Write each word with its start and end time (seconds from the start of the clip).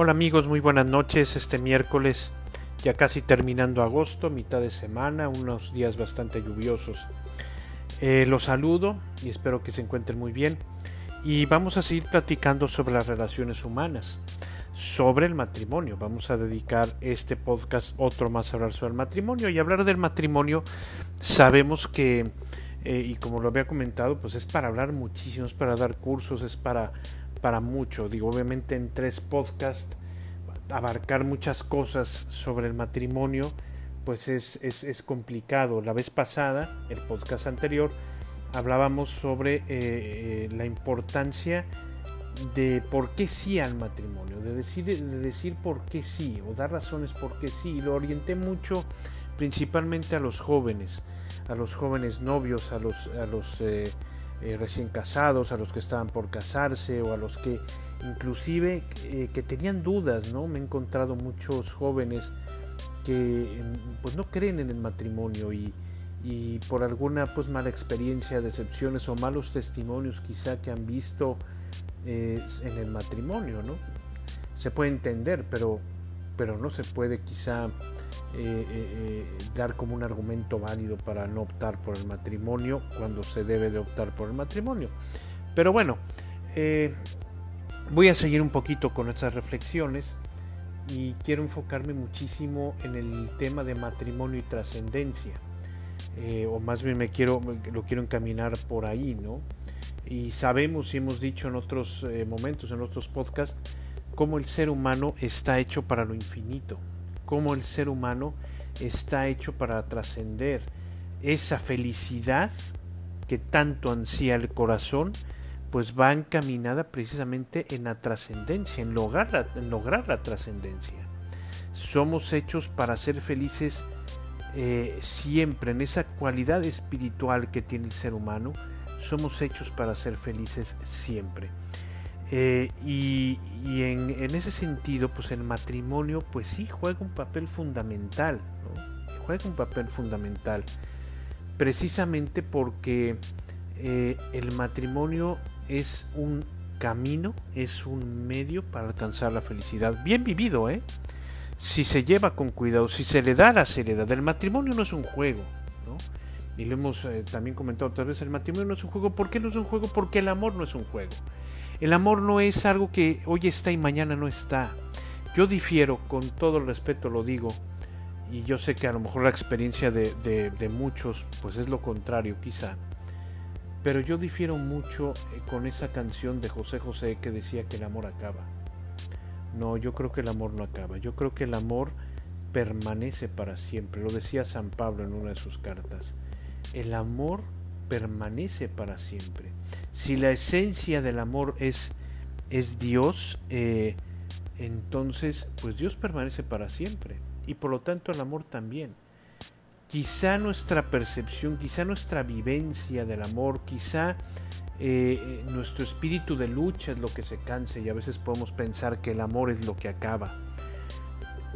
Hola 0.00 0.12
amigos, 0.12 0.46
muy 0.46 0.60
buenas 0.60 0.86
noches. 0.86 1.34
Este 1.34 1.58
miércoles, 1.58 2.30
ya 2.84 2.94
casi 2.94 3.20
terminando 3.20 3.82
agosto, 3.82 4.30
mitad 4.30 4.60
de 4.60 4.70
semana, 4.70 5.28
unos 5.28 5.72
días 5.72 5.96
bastante 5.96 6.40
lluviosos. 6.40 7.04
Eh, 8.00 8.24
los 8.28 8.44
saludo 8.44 8.96
y 9.24 9.28
espero 9.28 9.60
que 9.60 9.72
se 9.72 9.80
encuentren 9.80 10.16
muy 10.16 10.30
bien. 10.30 10.56
Y 11.24 11.46
vamos 11.46 11.78
a 11.78 11.82
seguir 11.82 12.04
platicando 12.04 12.68
sobre 12.68 12.94
las 12.94 13.08
relaciones 13.08 13.64
humanas, 13.64 14.20
sobre 14.72 15.26
el 15.26 15.34
matrimonio. 15.34 15.96
Vamos 15.98 16.30
a 16.30 16.36
dedicar 16.36 16.90
este 17.00 17.34
podcast 17.34 17.96
otro 17.98 18.30
más 18.30 18.52
a 18.52 18.56
hablar 18.58 18.72
sobre 18.72 18.92
el 18.92 18.96
matrimonio. 18.96 19.48
Y 19.48 19.58
hablar 19.58 19.82
del 19.82 19.96
matrimonio, 19.96 20.62
sabemos 21.20 21.88
que, 21.88 22.30
eh, 22.84 23.02
y 23.04 23.16
como 23.16 23.40
lo 23.40 23.48
había 23.48 23.66
comentado, 23.66 24.20
pues 24.20 24.36
es 24.36 24.46
para 24.46 24.68
hablar 24.68 24.92
muchísimo, 24.92 25.44
es 25.44 25.54
para 25.54 25.74
dar 25.74 25.96
cursos, 25.96 26.42
es 26.42 26.56
para 26.56 26.92
para 27.40 27.60
mucho. 27.60 28.08
Digo, 28.08 28.28
obviamente 28.28 28.76
en 28.76 28.92
tres 28.92 29.20
podcasts 29.20 29.96
abarcar 30.70 31.24
muchas 31.24 31.64
cosas 31.64 32.26
sobre 32.28 32.66
el 32.66 32.74
matrimonio, 32.74 33.50
pues 34.04 34.28
es, 34.28 34.56
es, 34.62 35.02
complicado. 35.02 35.80
La 35.82 35.92
vez 35.92 36.10
pasada, 36.10 36.86
el 36.88 36.98
podcast 36.98 37.46
anterior, 37.46 37.90
hablábamos 38.54 39.10
sobre 39.10 39.56
eh, 39.56 39.64
eh, 39.68 40.48
la 40.52 40.64
importancia 40.64 41.64
de 42.54 42.82
por 42.90 43.10
qué 43.10 43.26
sí 43.26 43.58
al 43.58 43.74
matrimonio, 43.74 44.40
de 44.40 44.54
decir, 44.54 44.84
de 44.84 45.18
decir 45.18 45.56
por 45.56 45.84
qué 45.84 46.02
sí, 46.02 46.40
o 46.48 46.54
dar 46.54 46.70
razones 46.70 47.12
por 47.12 47.38
qué 47.38 47.48
sí. 47.48 47.80
Lo 47.80 47.94
orienté 47.94 48.34
mucho 48.34 48.84
principalmente 49.36 50.16
a 50.16 50.20
los 50.20 50.40
jóvenes, 50.40 51.02
a 51.48 51.54
los 51.54 51.74
jóvenes 51.74 52.20
novios, 52.20 52.72
a 52.72 52.78
los, 52.78 53.08
a 53.08 53.26
los 53.26 53.60
eh, 53.60 53.90
eh, 54.42 54.56
recién 54.56 54.88
casados, 54.88 55.52
a 55.52 55.56
los 55.56 55.72
que 55.72 55.78
estaban 55.78 56.08
por 56.08 56.30
casarse 56.30 57.02
o 57.02 57.12
a 57.12 57.16
los 57.16 57.38
que 57.38 57.60
inclusive 58.04 58.84
eh, 59.04 59.28
que 59.32 59.42
tenían 59.42 59.82
dudas, 59.82 60.32
¿no? 60.32 60.46
Me 60.46 60.58
he 60.58 60.62
encontrado 60.62 61.16
muchos 61.16 61.72
jóvenes 61.72 62.32
que 63.04 63.46
pues 64.02 64.16
no 64.16 64.24
creen 64.24 64.60
en 64.60 64.70
el 64.70 64.76
matrimonio 64.76 65.52
y, 65.52 65.72
y 66.22 66.58
por 66.68 66.82
alguna 66.82 67.26
pues 67.34 67.48
mala 67.48 67.68
experiencia, 67.68 68.40
decepciones 68.40 69.08
o 69.08 69.16
malos 69.16 69.50
testimonios 69.52 70.20
quizá 70.20 70.60
que 70.60 70.70
han 70.70 70.86
visto 70.86 71.36
eh, 72.06 72.44
en 72.62 72.78
el 72.78 72.90
matrimonio, 72.90 73.62
¿no? 73.62 73.74
Se 74.56 74.70
puede 74.70 74.90
entender, 74.90 75.44
pero, 75.48 75.80
pero 76.36 76.58
no 76.58 76.70
se 76.70 76.84
puede 76.84 77.20
quizá 77.20 77.68
eh, 78.34 78.40
eh, 78.40 78.66
eh, 78.70 79.24
dar 79.54 79.74
como 79.74 79.94
un 79.94 80.02
argumento 80.02 80.58
válido 80.58 80.98
para 80.98 81.26
no 81.26 81.42
optar 81.42 81.80
por 81.80 81.96
el 81.96 82.06
matrimonio 82.06 82.82
cuando 82.98 83.22
se 83.22 83.42
debe 83.42 83.70
de 83.70 83.78
optar 83.78 84.14
por 84.14 84.28
el 84.28 84.34
matrimonio. 84.34 84.90
Pero 85.54 85.72
bueno, 85.72 85.96
voy 87.90 88.08
a 88.08 88.14
seguir 88.14 88.42
un 88.42 88.50
poquito 88.50 88.92
con 88.92 89.08
estas 89.08 89.34
reflexiones 89.34 90.16
y 90.88 91.14
quiero 91.24 91.42
enfocarme 91.42 91.94
muchísimo 91.94 92.76
en 92.84 92.96
el 92.96 93.30
tema 93.38 93.64
de 93.64 93.74
matrimonio 93.74 94.38
y 94.38 94.42
trascendencia. 94.42 95.32
o 96.48 96.60
más 96.60 96.82
bien 96.82 96.98
me 96.98 97.08
quiero, 97.08 97.40
lo 97.72 97.82
quiero 97.82 98.02
encaminar 98.02 98.52
por 98.68 98.86
ahí, 98.86 99.14
¿no? 99.14 99.40
Y 100.06 100.30
sabemos 100.30 100.94
y 100.94 100.98
hemos 100.98 101.20
dicho 101.20 101.48
en 101.48 101.56
otros 101.56 102.06
momentos, 102.28 102.70
en 102.70 102.82
otros 102.82 103.08
podcasts, 103.08 103.58
cómo 104.14 104.38
el 104.38 104.44
ser 104.44 104.70
humano 104.70 105.14
está 105.18 105.58
hecho 105.58 105.82
para 105.82 106.04
lo 106.04 106.14
infinito 106.14 106.78
cómo 107.28 107.52
el 107.52 107.62
ser 107.62 107.90
humano 107.90 108.32
está 108.80 109.26
hecho 109.26 109.52
para 109.52 109.86
trascender 109.86 110.62
esa 111.20 111.58
felicidad 111.58 112.50
que 113.26 113.36
tanto 113.36 113.92
ansía 113.92 114.34
el 114.34 114.48
corazón, 114.48 115.12
pues 115.70 115.92
va 115.94 116.14
encaminada 116.14 116.84
precisamente 116.84 117.66
en 117.74 117.84
la 117.84 118.00
trascendencia, 118.00 118.80
en 118.80 118.94
lograr 118.94 119.30
la, 120.08 120.22
trascendencia. 120.22 120.96
Somos 121.74 122.32
hechos 122.32 122.70
para 122.70 122.96
ser 122.96 123.20
felices 123.20 123.84
eh, 124.54 124.96
siempre, 125.02 125.72
en 125.72 125.82
esa 125.82 126.04
cualidad 126.04 126.64
espiritual 126.64 127.50
que 127.50 127.60
tiene 127.60 127.84
el 127.84 127.92
ser 127.92 128.14
humano, 128.14 128.54
somos 128.98 129.42
hechos 129.42 129.70
para 129.70 129.94
ser 129.94 130.16
felices 130.16 130.76
siempre. 130.82 131.50
Eh, 132.30 132.70
y, 132.84 133.38
en, 133.64 134.34
ese 134.34 134.50
sentido, 134.50 135.08
pues 135.08 135.32
el 135.32 135.42
matrimonio, 135.42 136.20
pues 136.20 136.46
sí, 136.46 136.66
juega 136.70 136.98
un 137.00 137.10
papel 137.10 137.48
fundamental, 137.48 138.38
juega 139.26 139.44
un 139.46 139.54
papel 139.54 139.88
fundamental, 139.88 140.62
precisamente 141.56 142.42
porque 142.42 143.16
eh, 143.78 144.16
el 144.32 144.52
matrimonio 144.52 145.38
es 145.68 146.06
un 146.14 146.44
camino, 146.78 147.34
es 147.54 147.86
un 147.86 148.26
medio 148.26 148.62
para 148.62 148.88
alcanzar 148.88 149.32
la 149.32 149.40
felicidad, 149.40 150.02
bien 150.04 150.24
vivido, 150.24 150.70
¿eh? 150.70 150.82
Si 151.56 151.82
se 151.82 152.04
lleva 152.04 152.36
con 152.36 152.50
cuidado, 152.50 152.88
si 152.88 153.04
se 153.04 153.20
le 153.20 153.34
da 153.34 153.52
la 153.52 153.66
seriedad, 153.66 154.10
el 154.12 154.22
matrimonio 154.22 154.74
no 154.74 154.82
es 154.82 154.92
un 154.92 155.02
juego, 155.02 155.42
¿no? 155.86 155.96
Y 156.58 156.64
lo 156.64 156.74
hemos 156.74 157.04
eh, 157.04 157.22
también 157.22 157.54
comentado 157.54 157.90
otra 157.90 158.04
vez, 158.04 158.20
el 158.20 158.30
matrimonio 158.30 158.66
no 158.66 158.74
es 158.74 158.82
un 158.82 158.90
juego, 158.90 159.14
¿por 159.14 159.30
qué 159.30 159.38
no 159.38 159.48
es 159.48 159.54
un 159.56 159.64
juego? 159.64 159.88
Porque 159.94 160.18
el 160.18 160.28
amor 160.28 160.54
no 160.56 160.64
es 160.64 160.74
un 160.74 160.84
juego. 160.84 161.12
El 161.80 161.92
amor 161.92 162.20
no 162.20 162.40
es 162.40 162.66
algo 162.66 162.90
que 162.90 163.22
hoy 163.26 163.40
está 163.44 163.70
y 163.70 163.76
mañana 163.76 164.16
no 164.16 164.26
está. 164.26 164.72
Yo 165.36 165.46
difiero, 165.46 166.00
con 166.08 166.28
todo 166.30 166.58
el 166.58 166.66
respeto 166.66 167.10
lo 167.10 167.22
digo, 167.22 167.48
y 168.32 168.42
yo 168.42 168.58
sé 168.58 168.74
que 168.74 168.88
a 168.88 168.92
lo 168.92 168.98
mejor 168.98 169.22
la 169.22 169.30
experiencia 169.30 169.92
de, 169.92 170.70
muchos 170.70 171.26
pues 171.40 171.56
es 171.56 171.68
lo 171.68 171.80
contrario 171.80 172.36
quizá, 172.40 172.76
pero 173.84 174.00
yo 174.00 174.18
difiero 174.18 174.56
mucho 174.56 175.14
eh, 175.34 175.40
con 175.48 175.64
esa 175.66 175.92
canción 175.92 176.40
de 176.40 176.48
José 176.48 176.80
José 176.80 177.18
que 177.20 177.30
decía 177.30 177.64
que 177.64 177.76
el 177.76 177.84
amor 177.84 178.06
acaba. 178.06 178.42
No, 179.56 179.76
yo 179.76 179.94
creo 179.94 180.12
que 180.12 180.20
el 180.20 180.28
amor 180.28 180.52
no 180.52 180.64
acaba, 180.64 180.98
yo 180.98 181.14
creo 181.14 181.34
que 181.34 181.44
el 181.44 181.54
amor 181.54 181.92
permanece 182.52 183.28
para 183.28 183.56
siempre, 183.56 184.02
lo 184.02 184.10
decía 184.10 184.44
San 184.44 184.70
Pablo 184.70 185.04
en 185.04 185.12
una 185.12 185.30
de 185.30 185.36
sus 185.36 185.58
cartas. 185.58 186.14
El 186.72 186.94
amor 186.94 187.42
permanece 187.88 188.68
para 188.68 188.98
siempre 188.98 189.58
si 189.98 190.16
la 190.16 190.30
esencia 190.30 191.02
del 191.02 191.18
amor 191.18 191.56
es, 191.58 191.90
es 192.50 192.78
Dios, 192.78 193.40
eh, 193.50 193.96
entonces 194.56 195.50
pues 195.60 195.76
Dios 195.76 195.96
permanece 195.96 196.44
para 196.44 196.68
siempre 196.68 197.16
y 197.48 197.54
por 197.54 197.72
lo 197.72 197.80
tanto 197.80 198.12
el 198.12 198.20
amor 198.20 198.44
también. 198.44 198.94
Quizá 199.88 200.38
nuestra 200.38 200.88
percepción, 200.88 201.56
quizá 201.56 201.84
nuestra 201.84 202.22
vivencia 202.22 203.04
del 203.04 203.24
amor, 203.24 203.62
quizá 203.64 204.10
eh, 204.78 205.18
eh, 205.20 205.44
nuestro 205.50 205.82
espíritu 205.82 206.36
de 206.36 206.46
lucha 206.46 206.92
es 206.92 207.00
lo 207.00 207.08
que 207.08 207.22
se 207.22 207.38
canse 207.38 207.80
y 207.80 207.88
a 207.88 207.94
veces 207.94 208.18
podemos 208.18 208.52
pensar 208.52 209.00
que 209.00 209.10
el 209.10 209.20
amor 209.20 209.50
es 209.50 209.66
lo 209.66 209.76
que 209.76 209.88
acaba. 209.88 210.32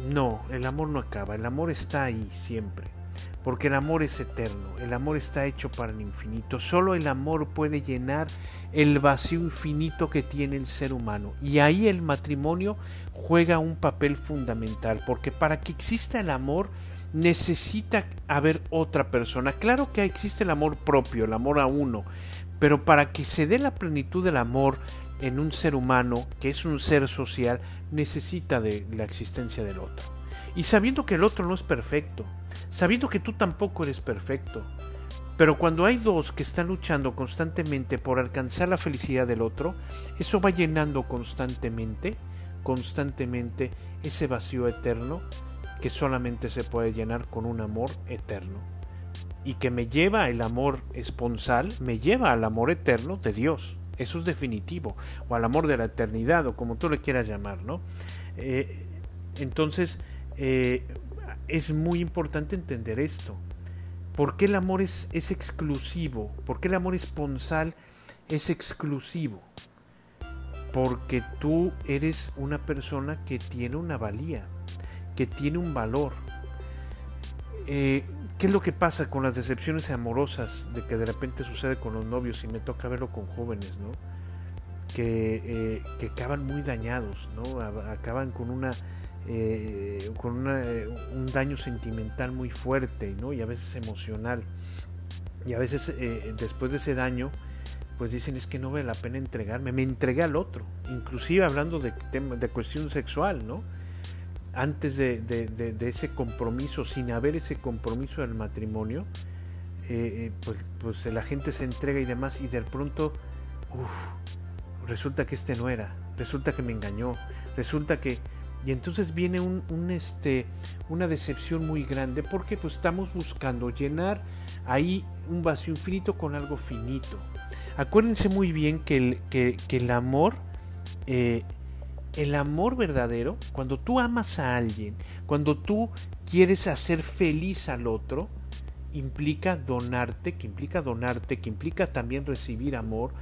No, 0.09 0.41
el 0.49 0.65
amor 0.65 0.89
no 0.89 0.99
acaba, 0.99 1.35
el 1.35 1.45
amor 1.45 1.71
está 1.71 2.03
ahí 2.03 2.27
siempre 2.29 3.02
porque 3.43 3.67
el 3.67 3.75
amor 3.75 4.03
es 4.03 4.19
eterno, 4.19 4.77
el 4.79 4.93
amor 4.93 5.17
está 5.17 5.45
hecho 5.45 5.69
para 5.69 5.91
el 5.91 6.01
infinito, 6.01 6.59
solo 6.59 6.95
el 6.95 7.07
amor 7.07 7.47
puede 7.47 7.81
llenar 7.81 8.27
el 8.71 8.99
vacío 8.99 9.39
infinito 9.39 10.09
que 10.09 10.23
tiene 10.23 10.55
el 10.55 10.67
ser 10.67 10.93
humano 10.93 11.33
y 11.41 11.59
ahí 11.59 11.87
el 11.87 12.01
matrimonio 12.01 12.77
juega 13.13 13.59
un 13.59 13.75
papel 13.75 14.15
fundamental, 14.15 15.01
porque 15.05 15.31
para 15.31 15.59
que 15.59 15.71
exista 15.71 16.19
el 16.19 16.29
amor 16.29 16.69
necesita 17.13 18.05
haber 18.27 18.61
otra 18.69 19.11
persona. 19.11 19.53
Claro 19.53 19.93
que 19.93 20.03
existe 20.03 20.43
el 20.43 20.49
amor 20.49 20.75
propio, 20.77 21.25
el 21.25 21.33
amor 21.33 21.59
a 21.59 21.67
uno, 21.67 22.03
pero 22.59 22.85
para 22.85 23.11
que 23.11 23.23
se 23.23 23.45
dé 23.45 23.59
la 23.59 23.75
plenitud 23.75 24.23
del 24.23 24.37
amor 24.37 24.77
en 25.21 25.39
un 25.39 25.51
ser 25.51 25.75
humano, 25.75 26.25
que 26.39 26.49
es 26.49 26.65
un 26.65 26.79
ser 26.79 27.07
social, 27.07 27.61
necesita 27.91 28.59
de 28.59 28.85
la 28.91 29.03
existencia 29.03 29.63
del 29.63 29.79
otro. 29.79 30.12
Y 30.55 30.63
sabiendo 30.63 31.05
que 31.05 31.15
el 31.15 31.23
otro 31.23 31.45
no 31.47 31.53
es 31.53 31.63
perfecto, 31.63 32.25
sabiendo 32.69 33.09
que 33.09 33.19
tú 33.19 33.33
tampoco 33.33 33.83
eres 33.83 34.01
perfecto. 34.01 34.63
Pero 35.37 35.57
cuando 35.57 35.85
hay 35.85 35.97
dos 35.97 36.31
que 36.31 36.43
están 36.43 36.67
luchando 36.67 37.15
constantemente 37.15 37.97
por 37.97 38.19
alcanzar 38.19 38.69
la 38.69 38.77
felicidad 38.77 39.25
del 39.25 39.41
otro, 39.41 39.73
eso 40.19 40.39
va 40.39 40.51
llenando 40.51 41.03
constantemente, 41.03 42.15
constantemente 42.61 43.71
ese 44.03 44.27
vacío 44.27 44.67
eterno 44.67 45.21
que 45.81 45.89
solamente 45.89 46.49
se 46.49 46.63
puede 46.63 46.93
llenar 46.93 47.27
con 47.27 47.45
un 47.45 47.61
amor 47.61 47.89
eterno. 48.07 48.59
Y 49.43 49.55
que 49.55 49.71
me 49.71 49.87
lleva 49.87 50.29
el 50.29 50.41
amor 50.41 50.81
esponsal, 50.93 51.73
me 51.81 51.99
lleva 51.99 52.31
al 52.31 52.43
amor 52.43 52.69
eterno 52.71 53.17
de 53.17 53.33
Dios. 53.33 53.75
Eso 53.97 54.19
es 54.19 54.25
definitivo. 54.25 54.95
O 55.27 55.35
al 55.35 55.43
amor 55.43 55.67
de 55.67 55.77
la 55.77 55.85
eternidad, 55.85 56.47
o 56.47 56.55
como 56.55 56.77
tú 56.77 56.89
le 56.89 57.01
quieras 57.01 57.27
llamar, 57.27 57.63
¿no? 57.63 57.81
Eh, 58.37 58.85
entonces, 59.39 59.99
eh, 60.37 60.85
es 61.47 61.73
muy 61.73 61.99
importante 61.99 62.55
entender 62.55 62.99
esto. 62.99 63.35
¿Por 64.15 64.37
qué 64.37 64.45
el 64.45 64.55
amor 64.55 64.81
es, 64.81 65.07
exclusivo? 65.11 66.31
¿Por 66.45 66.59
qué 66.59 66.67
el 66.67 66.75
amor 66.75 66.95
esponsal 66.95 67.73
es 68.29 68.49
exclusivo? 68.49 69.41
Porque 70.71 71.23
tú 71.39 71.71
eres 71.87 72.31
una 72.35 72.63
persona 72.65 73.23
que 73.25 73.39
tiene 73.39 73.75
una 73.75 73.97
valía, 73.97 74.45
que 75.15 75.25
tiene 75.25 75.57
un 75.57 75.73
valor. 75.73 76.13
Eh, 77.65 78.03
¿Qué 78.37 78.47
es 78.47 78.53
lo 78.53 78.61
que 78.61 78.71
pasa 78.71 79.09
con 79.09 79.23
las 79.23 79.35
decepciones 79.35 79.89
amorosas 79.89 80.73
de 80.73 80.85
que 80.85 80.97
de 80.97 81.05
repente 81.05 81.43
sucede 81.43 81.77
con 81.77 81.93
los 81.93 82.05
novios 82.05 82.43
y 82.43 82.47
me 82.47 82.59
toca 82.59 82.87
verlo 82.87 83.11
con 83.11 83.25
jóvenes, 83.27 83.77
¿no? 83.77 83.91
Que, 84.95 85.81
que 85.99 86.07
acaban 86.07 86.45
muy 86.45 86.61
dañados, 86.61 87.29
¿no? 87.35 87.61
acaban 87.61 88.31
con 88.31 88.49
una 88.49 88.71
eh, 89.25 90.11
con 90.17 90.45
eh, 90.49 90.85
un 91.13 91.25
daño 91.27 91.55
sentimental 91.55 92.33
muy 92.33 92.49
fuerte 92.49 93.15
¿no? 93.19 93.31
y 93.31 93.41
a 93.41 93.45
veces 93.45 93.75
emocional. 93.75 94.43
Y 95.45 95.53
a 95.53 95.59
veces 95.59 95.93
eh, 95.97 96.33
después 96.37 96.71
de 96.71 96.77
ese 96.77 96.93
daño, 96.93 97.31
pues 97.97 98.11
dicen 98.11 98.35
es 98.35 98.47
que 98.47 98.59
no 98.59 98.71
vale 98.71 98.83
la 98.83 98.93
pena 98.93 99.17
entregarme, 99.17 99.71
me 99.71 99.83
entregué 99.83 100.23
al 100.23 100.35
otro, 100.35 100.65
inclusive 100.89 101.45
hablando 101.45 101.79
de, 101.79 101.93
de 102.11 102.49
cuestión 102.49 102.89
sexual, 102.89 103.47
¿no? 103.47 103.63
Antes 104.53 104.97
de, 104.97 105.75
ese 105.81 106.09
compromiso, 106.09 106.85
sin 106.85 107.11
haber 107.11 107.35
ese 107.35 107.55
compromiso 107.55 108.21
del 108.21 108.35
matrimonio, 108.35 109.05
pues, 110.45 110.69
pues, 110.79 111.05
la 111.07 111.23
gente 111.23 111.51
se 111.51 111.63
entrega 111.63 111.99
y 111.99 112.05
demás 112.05 112.39
y 112.39 112.47
de 112.47 112.61
pronto, 112.61 113.13
resulta 114.87 115.25
que 115.25 115.35
este 115.35 115.55
no 115.55 115.69
era, 115.69 115.95
resulta 116.17 116.53
que 116.53 116.61
me 116.61 116.71
engañó, 116.71 117.15
resulta 117.55 117.99
que 117.99 118.19
y 118.65 118.71
entonces 118.71 119.13
viene 119.13 119.41
un, 119.41 119.91
este, 119.91 120.45
una 120.87 121.07
decepción 121.07 121.67
muy 121.67 121.83
grande 121.83 122.23
porque 122.23 122.55
pues 122.55 122.75
estamos 122.75 123.13
buscando 123.13 123.69
llenar 123.69 124.23
ahí 124.65 125.03
un 125.29 125.43
vacío 125.43 125.73
infinito 125.73 126.17
con 126.17 126.35
algo 126.35 126.55
finito. 126.55 127.19
Acuérdense 127.75 128.29
muy 128.29 128.51
bien 128.51 128.79
que 128.79 128.95
el, 128.95 129.17
que, 129.29 129.57
el 129.69 129.91
amor, 129.91 130.35
eh, 131.07 131.43
el 132.15 132.35
amor 132.35 132.77
verdadero, 132.77 133.37
cuando 133.51 133.79
tú 133.79 133.99
amas 133.99 134.39
a 134.39 134.55
alguien, 134.55 134.95
cuando 135.25 135.57
tú 135.57 135.89
quieres 136.29 136.67
hacer 136.67 137.01
feliz 137.01 137.67
al 137.67 137.87
otro, 137.87 138.29
implica 138.93 139.57
donarte, 139.57 140.35
que 140.35 140.47
implica 140.47 140.81
donarte, 140.81 141.41
que 141.41 141.49
implica 141.49 141.87
también 141.87 142.25
recibir 142.25 142.77
amor, 142.77 143.13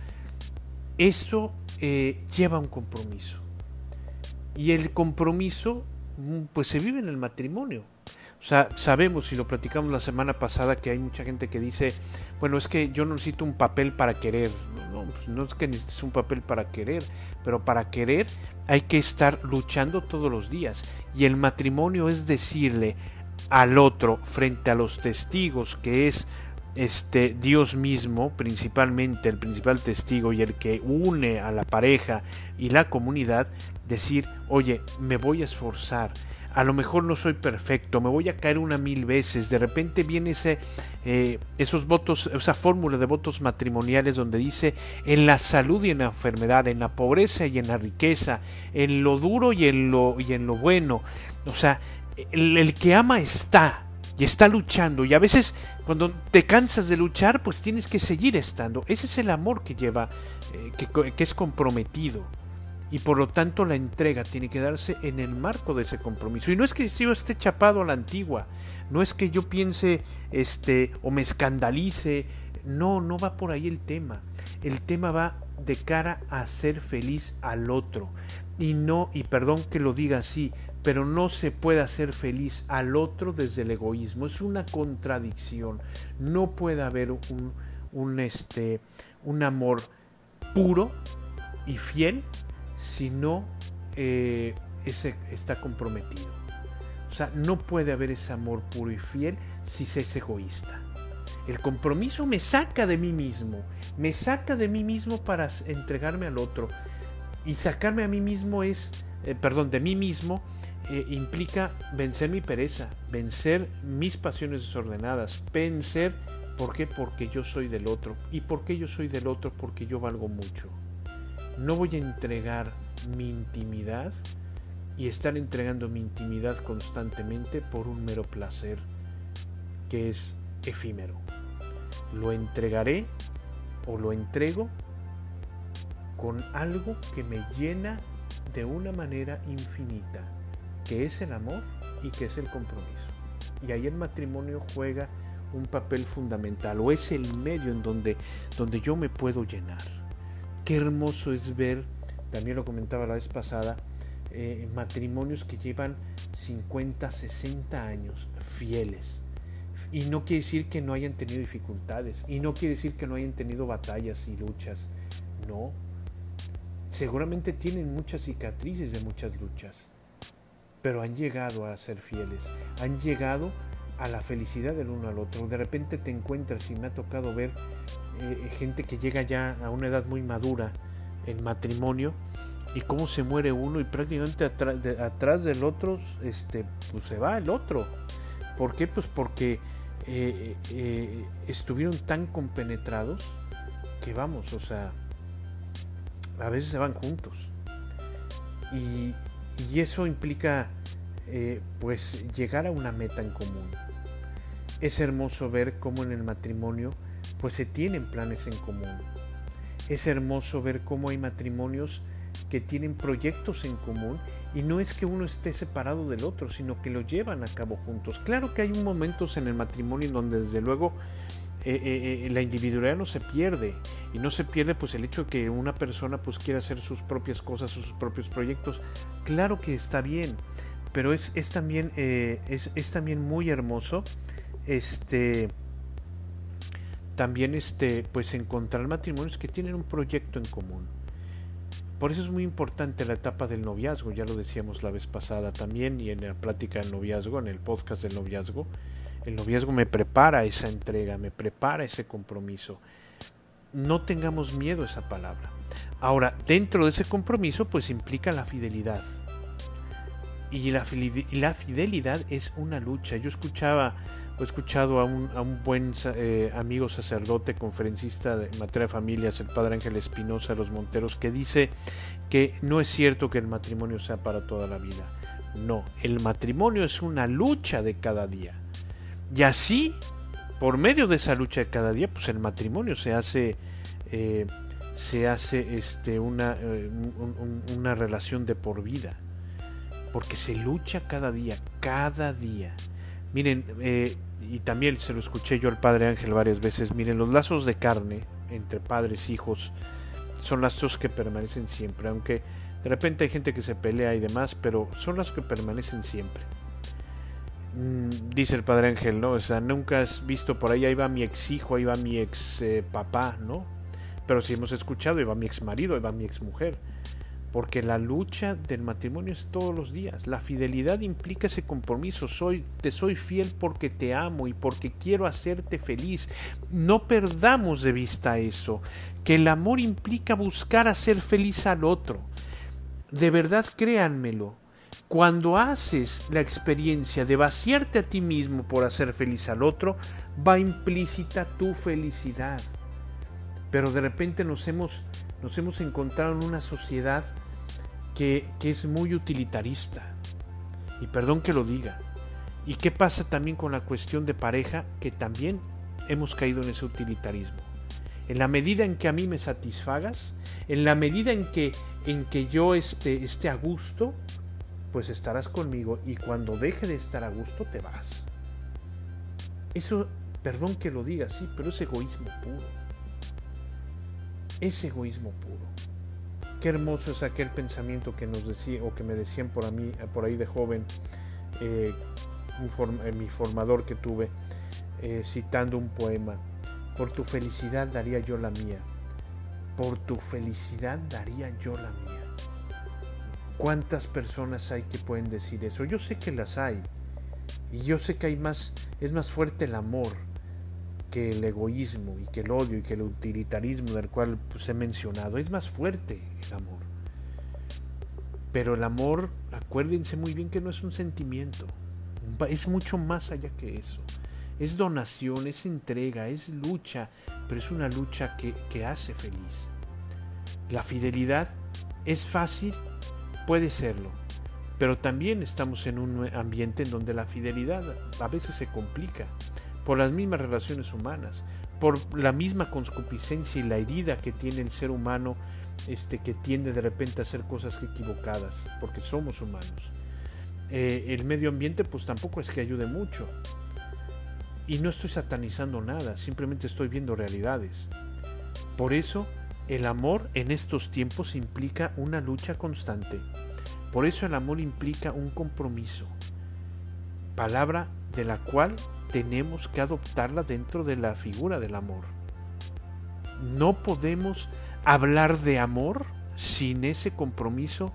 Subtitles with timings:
[1.08, 3.40] eso eh, lleva un compromiso.
[4.56, 5.84] Y el compromiso,
[6.18, 7.84] mm, pues se vive en el matrimonio.
[8.40, 11.90] O sea, sabemos y lo platicamos la semana pasada que hay mucha gente que dice,
[12.40, 14.50] bueno, es que yo no necesito un papel para querer.
[14.76, 17.04] No, no, pues no es que necesites un papel para querer,
[17.44, 18.28] pero para querer
[18.68, 20.84] hay que estar luchando todos los días.
[21.16, 22.96] Y el matrimonio es decirle
[23.50, 26.28] al otro frente a los testigos que es
[26.76, 32.24] este Dios mismo, principalmente el principal testigo y el que une a la pareja
[32.58, 33.48] y la comunidad,
[33.88, 36.12] decir, oye, me voy a esforzar,
[36.54, 40.04] a lo mejor no soy perfecto, me voy a caer una mil veces, de repente
[40.04, 40.60] viene ese,
[41.06, 44.74] eh, esos votos, esa fórmula de votos matrimoniales donde dice
[45.06, 48.42] en la salud y en la enfermedad, en la pobreza y en la riqueza,
[48.74, 51.02] en lo duro y en lo, y en lo bueno,
[51.46, 51.80] o sea,
[52.32, 53.86] el que ama está,
[54.22, 58.38] y está luchando y a veces cuando te cansas de luchar pues tienes que seguir
[58.38, 58.84] estando.
[58.86, 60.10] Ese es el amor que lleva,
[60.54, 62.24] eh, que, es comprometido
[62.92, 66.52] y por lo tanto la entrega tiene que darse en el marco de ese compromiso.
[66.52, 68.46] Y no es que yo esté chapado a la antigua,
[68.92, 72.28] no es que yo piense este o me escandalice,
[72.64, 74.22] no, no va por ahí el tema.
[74.62, 78.12] El tema va de cara a ser feliz al otro.
[78.60, 80.52] Y no, y perdón que lo diga así,
[80.84, 84.26] pero no se puede hacer feliz al otro desde el egoísmo.
[84.26, 85.82] Es una contradicción.
[86.20, 87.54] No puede haber un,
[87.92, 88.82] un, este,
[89.24, 89.82] un amor
[90.54, 90.92] puro
[91.68, 92.24] y fiel
[92.78, 93.46] si no
[93.96, 94.56] eh,
[94.86, 96.30] ese está comprometido.
[97.10, 100.82] O sea, no puede haber ese amor puro y fiel si se es egoísta.
[101.48, 103.64] El compromiso me saca de mí mismo,
[103.98, 106.70] me saca de mí mismo para entregarme al otro.
[107.46, 108.92] Y sacarme a mí mismo es,
[109.26, 110.42] eh, perdón, de mí mismo
[110.90, 116.14] eh, implica vencer mi pereza, vencer mis pasiones desordenadas, vencer,
[116.58, 116.88] ¿por qué?
[116.88, 118.16] Porque yo soy del otro.
[118.32, 119.52] ¿Y por qué yo soy del otro?
[119.54, 120.70] Porque yo valgo mucho.
[121.58, 122.74] No voy a entregar
[123.16, 124.12] mi intimidad
[124.98, 128.80] y estar entregando mi intimidad constantemente por un mero placer
[129.90, 130.36] que es
[130.66, 131.16] efímero.
[132.14, 133.06] Lo entregaré
[133.88, 134.70] o lo entrego
[136.18, 137.98] con algo que me llena
[138.54, 140.22] de una manera infinita
[140.92, 141.64] que es el amor
[142.04, 143.08] y que es el compromiso.
[143.66, 145.08] Y ahí el matrimonio juega
[145.54, 148.18] un papel fundamental o es el medio en donde,
[148.58, 149.82] donde yo me puedo llenar.
[150.66, 151.86] Qué hermoso es ver,
[152.30, 153.78] también lo comentaba la vez pasada,
[154.32, 155.96] eh, matrimonios que llevan
[156.36, 159.24] 50, 60 años fieles.
[159.94, 163.16] Y no quiere decir que no hayan tenido dificultades, y no quiere decir que no
[163.16, 164.90] hayan tenido batallas y luchas.
[165.48, 165.72] No.
[166.90, 169.90] Seguramente tienen muchas cicatrices de muchas luchas
[170.82, 172.50] pero han llegado a ser fieles,
[172.82, 173.52] han llegado
[173.98, 175.48] a la felicidad del uno al otro.
[175.48, 177.52] De repente te encuentras y me ha tocado ver
[178.20, 180.72] eh, gente que llega ya a una edad muy madura
[181.28, 182.14] en matrimonio
[182.74, 187.50] y cómo se muere uno y prácticamente atrás, del otro este, pues se va el
[187.50, 187.86] otro.
[188.58, 188.88] ¿Por qué?
[188.88, 189.60] Pues porque
[190.08, 193.30] eh, eh, estuvieron tan compenetrados
[194.04, 194.92] que vamos, o sea,
[196.40, 197.50] a veces se van juntos.
[198.72, 199.14] Y,
[199.70, 200.68] y eso implica
[201.28, 203.70] eh, pues llegar a una meta en común.
[204.80, 206.92] Es hermoso ver cómo en el matrimonio
[207.40, 208.90] pues se tienen planes en común.
[209.90, 212.02] Es hermoso ver cómo hay matrimonios
[212.50, 214.20] que tienen proyectos en común
[214.54, 217.78] y no es que uno esté separado del otro, sino que lo llevan a cabo
[217.78, 218.20] juntos.
[218.20, 220.94] Claro que hay momentos en el matrimonio en donde desde luego
[221.64, 223.76] eh, eh, eh, la individualidad no se pierde
[224.14, 227.02] y no se pierde pues el hecho de que una persona pues quiera hacer sus
[227.02, 228.82] propias cosas sus propios proyectos
[229.24, 230.36] claro que está bien
[230.92, 234.04] pero es, es también es, es, también muy hermoso
[234.66, 235.50] este
[237.16, 240.88] también este pues encontrar matrimonios que tienen un proyecto en común
[242.02, 245.52] por eso es muy importante la etapa del noviazgo, ya lo decíamos la vez pasada
[245.52, 248.66] también y en la plática del noviazgo, en el podcast del noviazgo.
[249.26, 252.80] El noviazgo me prepara esa entrega, me prepara ese compromiso.
[253.74, 255.52] No tengamos miedo a esa palabra.
[256.00, 259.04] Ahora, dentro de ese compromiso, pues implica la fidelidad.
[260.50, 263.16] Y la, fidelidad es una lucha.
[263.16, 263.96] Yo escuchaba
[264.40, 269.40] he escuchado a un, a un buen eh, amigo sacerdote, conferencista de materia de familias,
[269.40, 271.70] el padre Ángel Espinosa de los Monteros, que dice
[272.30, 275.08] que no es cierto que el matrimonio sea para toda la vida.
[275.56, 278.61] No, el matrimonio es una lucha de cada día.
[279.34, 279.96] Y así,
[280.60, 283.56] por medio de esa lucha de cada día, pues el matrimonio se hace,
[284.12, 284.46] eh,
[284.94, 286.90] se hace este, una, eh,
[287.78, 289.18] una relación de por vida.
[290.12, 292.76] Porque se lucha cada día, cada día.
[293.34, 297.30] Miren, eh, y también se lo escuché yo al Padre Ángel varias veces, miren, los
[297.30, 299.72] lazos de carne entre padres hijos
[300.42, 302.42] son lazos que permanecen siempre, aunque
[302.84, 306.44] de repente hay gente que se pelea y demás, pero son lazos que permanecen siempre.
[307.76, 309.32] Mm, dice el Padre Ángel, ¿no?
[309.32, 312.18] O sea, nunca has visto por ahí, ahí va mi ex hijo, ahí va mi
[312.18, 313.66] ex eh, papá, ¿no?
[314.28, 316.78] Pero si hemos escuchado, ahí va mi ex marido, ahí va mi ex mujer
[317.52, 320.26] porque la lucha del matrimonio es todos los días.
[320.26, 322.28] La fidelidad implica ese compromiso.
[322.28, 326.30] Soy, te soy fiel porque te amo y porque quiero hacerte feliz.
[326.72, 328.82] No perdamos de vista eso,
[329.24, 332.22] que el amor implica buscar hacer feliz al otro.
[333.12, 334.56] De verdad, créanmelo.
[335.12, 339.98] Cuando haces la experiencia de vaciarte a ti mismo por hacer feliz al otro,
[340.48, 342.62] va implícita tu felicidad.
[343.72, 345.04] Pero de repente nos hemos,
[345.44, 347.26] nos hemos encontrado en una sociedad
[348.16, 350.16] que, es muy utilitarista.
[351.02, 352.00] Y perdón que lo diga.
[352.66, 354.86] ¿Y qué pasa también con la cuestión de pareja?
[355.02, 355.60] Que también
[356.08, 357.60] hemos caído en ese utilitarismo.
[358.30, 360.36] En la medida en que a mí me satisfagas,
[360.70, 361.74] en la medida en que,
[362.06, 364.14] en que yo esté, esté a gusto,
[364.92, 368.26] pues estarás conmigo y cuando deje de estar a gusto te vas.
[369.74, 370.08] Eso,
[370.44, 372.68] perdón que lo diga así, pero es egoísmo puro.
[374.60, 375.66] Es egoísmo puro.
[376.60, 379.92] Qué hermoso es aquel pensamiento que nos decía o que me decían por, a mí,
[380.14, 380.86] por ahí de joven,
[381.62, 381.96] eh,
[383.06, 384.30] eh, mi formador que tuve,
[385.02, 386.36] eh, citando un poema.
[386.98, 388.78] Por tu felicidad daría yo la mía.
[389.76, 392.22] Por tu felicidad daría yo la mía.
[393.62, 395.86] ¿Cuántas personas hay que pueden decir eso?
[395.86, 396.82] Yo sé que las hay.
[397.72, 400.14] Y yo sé que hay más, es más fuerte el amor
[401.12, 404.74] que el egoísmo y que el odio y que el utilitarismo del cual pues, he
[404.74, 405.38] mencionado.
[405.38, 406.80] Es más fuerte el amor.
[408.52, 411.68] Pero el amor, acuérdense muy bien que no es un sentimiento.
[412.50, 414.02] Es mucho más allá que eso.
[414.60, 417.12] Es donación, es entrega, es lucha,
[417.48, 419.70] pero es una lucha que, que hace feliz.
[420.72, 421.48] La fidelidad
[422.06, 422.74] es fácil,
[423.46, 424.10] puede serlo,
[424.78, 427.84] pero también estamos en un ambiente en donde la fidelidad
[428.20, 429.28] a veces se complica
[429.86, 431.44] por las mismas relaciones humanas,
[431.80, 435.36] por la misma concupiscencia y la herida que tiene el ser humano,
[435.88, 439.92] este, que tiende de repente a hacer cosas equivocadas, porque somos humanos.
[440.70, 443.28] Eh, el medio ambiente pues tampoco es que ayude mucho.
[444.68, 447.90] Y no estoy satanizando nada, simplemente estoy viendo realidades.
[448.78, 449.28] Por eso
[449.68, 453.20] el amor en estos tiempos implica una lucha constante.
[453.92, 456.08] Por eso el amor implica un compromiso.
[457.36, 458.76] Palabra de la cual
[459.12, 462.06] tenemos que adoptarla dentro de la figura del amor.
[463.42, 464.50] No podemos
[464.86, 467.92] hablar de amor sin ese compromiso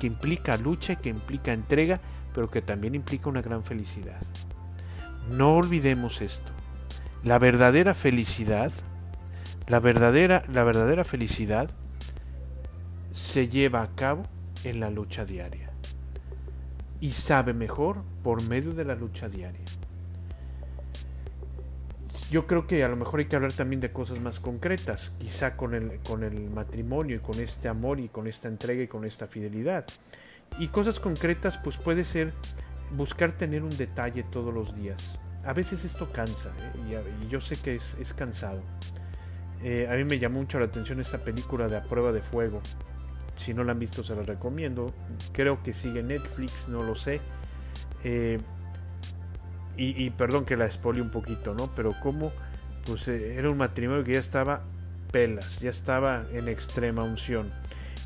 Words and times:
que 0.00 0.06
implica 0.06 0.56
lucha, 0.56 0.96
que 0.96 1.08
implica 1.08 1.52
entrega, 1.52 2.00
pero 2.32 2.50
que 2.50 2.62
también 2.62 2.94
implica 2.94 3.28
una 3.28 3.42
gran 3.42 3.62
felicidad. 3.62 4.20
No 5.30 5.56
olvidemos 5.56 6.20
esto. 6.20 6.50
La 7.22 7.38
verdadera 7.38 7.94
felicidad, 7.94 8.72
la 9.66 9.80
verdadera, 9.80 10.42
la 10.52 10.64
verdadera 10.64 11.04
felicidad 11.04 11.70
se 13.12 13.48
lleva 13.48 13.82
a 13.82 13.94
cabo 13.94 14.24
en 14.64 14.80
la 14.80 14.90
lucha 14.90 15.24
diaria. 15.24 15.70
Y 17.00 17.12
sabe 17.12 17.52
mejor 17.52 18.02
por 18.22 18.42
medio 18.48 18.72
de 18.72 18.84
la 18.84 18.94
lucha 18.94 19.28
diaria 19.28 19.64
yo 22.30 22.46
creo 22.46 22.66
que 22.66 22.84
a 22.84 22.88
lo 22.88 22.96
mejor 22.96 23.20
hay 23.20 23.26
que 23.26 23.36
hablar 23.36 23.52
también 23.52 23.80
de 23.80 23.92
cosas 23.92 24.20
más 24.20 24.40
concretas, 24.40 25.12
quizá 25.18 25.56
con 25.56 25.74
el, 25.74 26.00
con 26.00 26.22
el 26.22 26.50
matrimonio 26.50 27.16
y 27.16 27.18
con 27.20 27.40
este 27.40 27.68
amor 27.68 28.00
y 28.00 28.08
con 28.08 28.26
esta 28.26 28.48
entrega 28.48 28.82
y 28.82 28.88
con 28.88 29.04
esta 29.04 29.26
fidelidad. 29.26 29.84
Y 30.58 30.68
cosas 30.68 31.00
concretas 31.00 31.58
pues 31.58 31.76
puede 31.76 32.04
ser 32.04 32.32
buscar 32.96 33.32
tener 33.32 33.62
un 33.62 33.76
detalle 33.76 34.22
todos 34.24 34.54
los 34.54 34.76
días. 34.76 35.18
A 35.44 35.52
veces 35.52 35.84
esto 35.84 36.10
cansa 36.12 36.50
¿eh? 36.88 37.02
y, 37.22 37.28
yo 37.28 37.40
sé 37.40 37.56
que 37.56 37.74
es, 37.74 37.96
es 38.00 38.14
cansado. 38.14 38.62
Eh, 39.62 39.88
a 39.90 39.94
mí 39.94 40.04
me 40.04 40.18
llamó 40.18 40.40
mucho 40.40 40.58
la 40.58 40.66
atención 40.66 41.00
esta 41.00 41.18
película 41.18 41.68
de 41.68 41.76
A 41.76 41.82
Prueba 41.84 42.12
de 42.12 42.20
Fuego. 42.20 42.60
Si 43.36 43.54
no 43.54 43.64
la 43.64 43.72
han 43.72 43.78
visto 43.78 44.04
se 44.04 44.14
la 44.14 44.22
recomiendo. 44.22 44.92
Creo 45.32 45.62
que 45.62 45.72
sigue 45.72 46.02
Netflix, 46.02 46.68
no 46.68 46.82
lo 46.82 46.94
sé. 46.94 47.20
Eh, 48.04 48.38
y, 49.76 50.10
perdón 50.10 50.44
que 50.44 50.56
la 50.56 50.66
expolie 50.66 51.02
un 51.02 51.10
poquito, 51.10 51.52
¿no? 51.52 51.68
Pero 51.74 51.94
como 52.00 52.32
pues 52.86 53.08
eh, 53.08 53.34
era 53.36 53.50
un 53.50 53.56
matrimonio 53.56 54.04
que 54.04 54.12
ya 54.12 54.20
estaba 54.20 54.62
pelas, 55.10 55.58
ya 55.60 55.70
estaba 55.70 56.24
en 56.32 56.48
extrema 56.48 57.02
unción. 57.02 57.50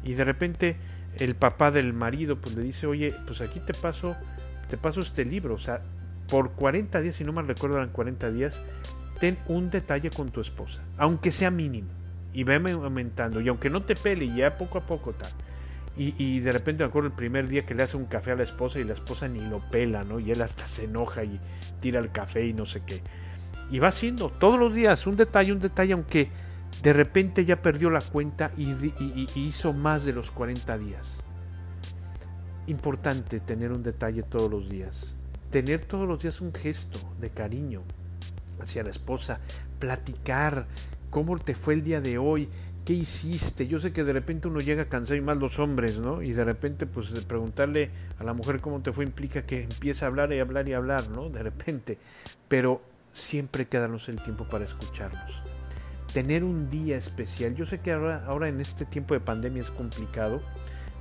Y 0.02 0.14
de 0.14 0.24
repente 0.24 0.76
el 1.18 1.34
papá 1.34 1.70
del 1.70 1.92
marido 1.92 2.40
pues 2.40 2.54
le 2.54 2.62
dice, 2.62 2.86
oye, 2.86 3.14
pues 3.26 3.40
aquí 3.42 3.60
te 3.60 3.74
paso, 3.74 4.16
te 4.70 4.78
paso 4.78 5.00
este 5.00 5.24
libro, 5.24 5.54
o 5.54 5.58
sea, 5.58 5.82
por 6.28 6.52
40 6.52 7.00
días, 7.00 7.16
si 7.16 7.24
no 7.24 7.32
mal 7.32 7.46
recuerdo 7.46 7.76
eran 7.76 7.90
40 7.90 8.30
días, 8.30 8.62
ten 9.18 9.38
un 9.48 9.70
detalle 9.70 10.10
con 10.10 10.30
tu 10.30 10.40
esposa, 10.40 10.82
aunque 10.96 11.30
sea 11.30 11.50
mínimo. 11.50 11.88
y 12.32 12.44
va 12.44 12.56
aumentando. 12.56 13.40
Y 13.40 13.48
aunque 13.48 13.70
no 13.70 13.82
te 13.82 13.94
pele, 13.94 14.32
ya 14.32 14.56
poco 14.56 14.78
a 14.78 14.86
poco 14.86 15.12
tal. 15.12 15.30
Y, 15.96 16.14
y, 16.22 16.38
de 16.40 16.52
repente 16.52 16.84
me 16.84 16.88
acuerdo 16.88 17.08
el 17.08 17.14
primer 17.14 17.48
día 17.48 17.66
que 17.66 17.74
le 17.74 17.82
hace 17.82 17.96
un 17.96 18.04
café 18.04 18.30
a 18.30 18.36
la 18.36 18.44
esposa 18.44 18.78
y 18.78 18.84
la 18.84 18.92
esposa 18.92 19.26
ni 19.26 19.40
lo 19.40 19.58
pela, 19.70 20.04
¿no? 20.04 20.20
Y 20.20 20.30
él 20.30 20.40
hasta 20.42 20.66
se 20.66 20.84
enoja 20.84 21.24
y 21.24 21.40
tira 21.80 21.98
el 21.98 22.12
café 22.12 22.46
y 22.46 22.52
no 22.52 22.66
sé 22.66 22.82
qué. 22.86 23.02
Y 23.72 23.80
va 23.80 23.88
haciendo 23.88 24.30
todos 24.30 24.60
los 24.60 24.74
días 24.74 25.06
un 25.08 25.16
detalle, 25.16 25.52
un 25.52 25.58
detalle, 25.58 25.94
aunque 25.94 26.30
de 26.82 26.92
repente 26.92 27.44
ya 27.44 27.60
perdió 27.60 27.90
la 27.90 28.00
cuenta 28.00 28.52
y, 28.56 28.70
y 28.70 29.28
hizo 29.34 29.72
más 29.72 30.04
de 30.04 30.12
los 30.12 30.30
40 30.30 30.78
días. 30.78 31.24
Importante 32.68 33.40
tener 33.40 33.72
un 33.72 33.82
detalle 33.82 34.22
todos 34.22 34.48
los 34.48 34.68
días. 34.68 35.16
Tener 35.50 35.80
todos 35.82 36.06
los 36.06 36.20
días 36.20 36.40
un 36.40 36.54
gesto 36.54 37.00
de 37.18 37.30
cariño 37.30 37.82
hacia 38.60 38.82
la 38.82 38.90
esposa. 38.90 39.40
Platicar 39.78 40.66
cómo 41.10 41.38
te 41.38 41.54
fue 41.54 41.74
el 41.74 41.82
día 41.82 42.00
de 42.00 42.18
hoy 42.18 42.48
¿qué 42.88 42.94
hiciste? 42.94 43.66
Yo 43.66 43.78
sé 43.78 43.92
que 43.92 44.02
de 44.02 44.14
repente 44.14 44.48
uno 44.48 44.60
llega 44.60 44.88
cansado 44.88 45.18
y 45.18 45.20
más 45.20 45.36
los 45.36 45.58
hombres, 45.58 46.00
¿no? 46.00 46.22
Y 46.22 46.32
de 46.32 46.42
repente, 46.42 46.86
pues 46.86 47.10
preguntarle 47.26 47.90
a 48.18 48.24
la 48.24 48.32
mujer 48.32 48.62
cómo 48.62 48.80
te 48.80 48.94
fue 48.94 49.04
implica 49.04 49.44
que 49.44 49.64
empieza 49.64 50.06
a 50.06 50.08
hablar 50.08 50.32
y 50.32 50.40
hablar 50.40 50.66
y 50.70 50.72
hablar, 50.72 51.10
¿no? 51.10 51.28
De 51.28 51.42
repente. 51.42 51.98
Pero 52.48 52.80
siempre 53.12 53.66
quedarnos 53.68 54.08
el 54.08 54.22
tiempo 54.22 54.44
para 54.44 54.64
escucharnos. 54.64 55.42
Tener 56.14 56.42
un 56.44 56.70
día 56.70 56.96
especial. 56.96 57.54
Yo 57.54 57.66
sé 57.66 57.80
que 57.80 57.92
ahora, 57.92 58.24
ahora 58.24 58.48
en 58.48 58.58
este 58.58 58.86
tiempo 58.86 59.12
de 59.12 59.20
pandemia 59.20 59.60
es 59.60 59.70
complicado, 59.70 60.40